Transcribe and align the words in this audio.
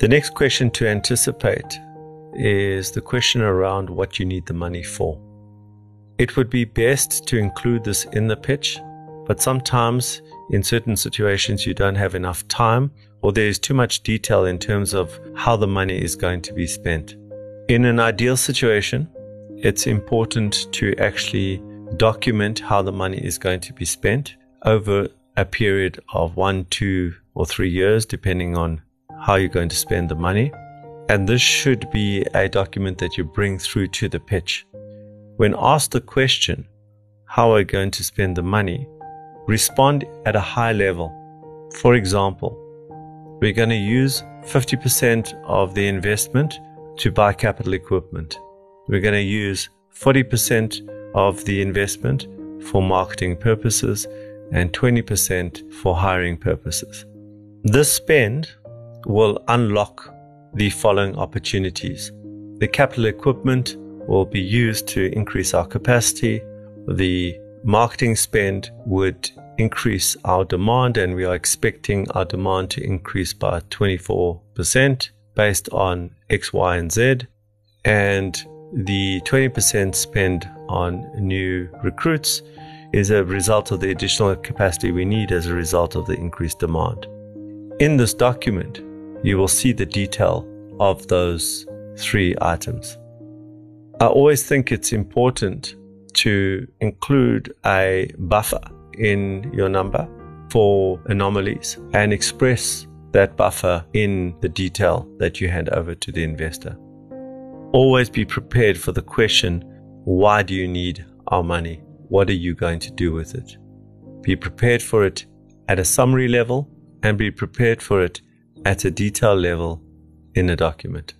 The 0.00 0.08
next 0.08 0.30
question 0.30 0.70
to 0.70 0.88
anticipate 0.88 1.78
is 2.32 2.90
the 2.90 3.02
question 3.02 3.42
around 3.42 3.90
what 3.90 4.18
you 4.18 4.24
need 4.24 4.46
the 4.46 4.54
money 4.54 4.82
for. 4.82 5.20
It 6.16 6.38
would 6.38 6.48
be 6.48 6.64
best 6.64 7.26
to 7.26 7.36
include 7.36 7.84
this 7.84 8.06
in 8.06 8.26
the 8.26 8.36
pitch, 8.38 8.80
but 9.26 9.42
sometimes 9.42 10.22
in 10.52 10.62
certain 10.62 10.96
situations 10.96 11.66
you 11.66 11.74
don't 11.74 11.96
have 11.96 12.14
enough 12.14 12.48
time 12.48 12.90
or 13.20 13.30
there 13.30 13.46
is 13.46 13.58
too 13.58 13.74
much 13.74 14.02
detail 14.02 14.46
in 14.46 14.58
terms 14.58 14.94
of 14.94 15.20
how 15.36 15.54
the 15.54 15.66
money 15.66 16.02
is 16.02 16.16
going 16.16 16.40
to 16.40 16.54
be 16.54 16.66
spent. 16.66 17.16
In 17.68 17.84
an 17.84 18.00
ideal 18.00 18.38
situation, 18.38 19.06
it's 19.58 19.86
important 19.86 20.72
to 20.72 20.96
actually 20.96 21.62
document 21.98 22.58
how 22.58 22.80
the 22.80 22.90
money 22.90 23.18
is 23.18 23.36
going 23.36 23.60
to 23.60 23.74
be 23.74 23.84
spent 23.84 24.36
over 24.64 25.08
a 25.36 25.44
period 25.44 26.00
of 26.14 26.36
one, 26.36 26.64
two, 26.70 27.12
or 27.34 27.44
three 27.44 27.68
years, 27.68 28.06
depending 28.06 28.56
on 28.56 28.80
how 29.20 29.34
are 29.34 29.38
you're 29.38 29.48
going 29.48 29.68
to 29.68 29.76
spend 29.76 30.08
the 30.08 30.14
money. 30.14 30.52
And 31.08 31.28
this 31.28 31.42
should 31.42 31.90
be 31.90 32.22
a 32.34 32.48
document 32.48 32.98
that 32.98 33.18
you 33.18 33.24
bring 33.24 33.58
through 33.58 33.88
to 33.88 34.08
the 34.08 34.20
pitch. 34.20 34.66
When 35.36 35.54
asked 35.58 35.90
the 35.92 36.00
question, 36.00 36.66
how 37.24 37.52
are 37.52 37.60
you 37.60 37.64
going 37.64 37.90
to 37.92 38.04
spend 38.04 38.36
the 38.36 38.42
money? 38.42 38.88
Respond 39.46 40.04
at 40.26 40.36
a 40.36 40.40
high 40.40 40.72
level. 40.72 41.12
For 41.80 41.94
example, 41.94 42.56
we're 43.40 43.52
going 43.52 43.70
to 43.70 43.74
use 43.74 44.22
50% 44.42 45.34
of 45.44 45.74
the 45.74 45.86
investment 45.86 46.60
to 46.98 47.10
buy 47.10 47.32
capital 47.32 47.72
equipment. 47.72 48.38
We're 48.88 49.00
going 49.00 49.14
to 49.14 49.20
use 49.20 49.68
40% 49.94 51.12
of 51.14 51.44
the 51.44 51.60
investment 51.62 52.26
for 52.64 52.82
marketing 52.82 53.36
purposes 53.36 54.06
and 54.52 54.72
20% 54.72 55.72
for 55.74 55.96
hiring 55.96 56.36
purposes. 56.36 57.04
This 57.62 57.92
spend 57.92 58.48
will 59.06 59.42
unlock 59.48 60.14
the 60.54 60.70
following 60.70 61.16
opportunities. 61.16 62.12
The 62.58 62.68
capital 62.68 63.06
equipment 63.06 63.76
will 64.08 64.24
be 64.24 64.40
used 64.40 64.88
to 64.88 65.12
increase 65.14 65.54
our 65.54 65.66
capacity. 65.66 66.42
The 66.88 67.38
marketing 67.64 68.16
spend 68.16 68.70
would 68.86 69.30
increase 69.58 70.16
our 70.24 70.44
demand, 70.44 70.96
and 70.96 71.14
we 71.14 71.24
are 71.24 71.34
expecting 71.34 72.10
our 72.12 72.24
demand 72.24 72.70
to 72.70 72.82
increase 72.82 73.32
by 73.32 73.60
24% 73.60 75.10
based 75.34 75.68
on 75.70 76.10
X, 76.28 76.52
Y, 76.52 76.76
and 76.76 76.92
Z. 76.92 77.20
And 77.84 78.36
the 78.72 79.20
20% 79.22 79.94
spend 79.94 80.48
on 80.68 81.10
new 81.16 81.68
recruits 81.82 82.42
is 82.92 83.10
a 83.10 83.24
result 83.24 83.70
of 83.70 83.80
the 83.80 83.90
additional 83.90 84.34
capacity 84.36 84.90
we 84.90 85.04
need 85.04 85.32
as 85.32 85.46
a 85.46 85.54
result 85.54 85.94
of 85.94 86.06
the 86.06 86.14
increased 86.14 86.58
demand. 86.58 87.06
In 87.78 87.96
this 87.96 88.12
document, 88.12 88.82
you 89.22 89.36
will 89.36 89.48
see 89.48 89.72
the 89.72 89.86
detail 89.86 90.46
of 90.80 91.06
those 91.08 91.66
three 91.98 92.34
items. 92.40 92.98
I 94.00 94.06
always 94.06 94.46
think 94.46 94.72
it's 94.72 94.92
important 94.92 95.74
to 96.14 96.66
include 96.80 97.52
a 97.66 98.10
buffer 98.18 98.60
in 98.94 99.50
your 99.52 99.68
number 99.68 100.08
for 100.50 101.00
anomalies 101.06 101.78
and 101.92 102.12
express 102.12 102.86
that 103.12 103.36
buffer 103.36 103.84
in 103.92 104.34
the 104.40 104.48
detail 104.48 105.06
that 105.18 105.40
you 105.40 105.48
hand 105.48 105.68
over 105.70 105.94
to 105.94 106.12
the 106.12 106.22
investor. 106.22 106.76
Always 107.72 108.08
be 108.08 108.24
prepared 108.24 108.78
for 108.78 108.92
the 108.92 109.02
question 109.02 109.64
why 110.04 110.42
do 110.42 110.54
you 110.54 110.66
need 110.66 111.04
our 111.28 111.42
money? 111.42 111.82
What 112.08 112.30
are 112.30 112.34
you 112.34 112.54
going 112.54 112.78
to 112.80 112.90
do 112.90 113.12
with 113.12 113.34
it? 113.34 113.56
Be 114.22 114.34
prepared 114.34 114.82
for 114.82 115.04
it 115.04 115.26
at 115.68 115.78
a 115.78 115.84
summary 115.84 116.26
level 116.26 116.68
and 117.02 117.18
be 117.18 117.30
prepared 117.30 117.82
for 117.82 118.02
it 118.02 118.22
at 118.64 118.84
a 118.84 118.90
detail 118.90 119.34
level 119.34 119.82
in 120.34 120.50
a 120.50 120.56
document. 120.56 121.14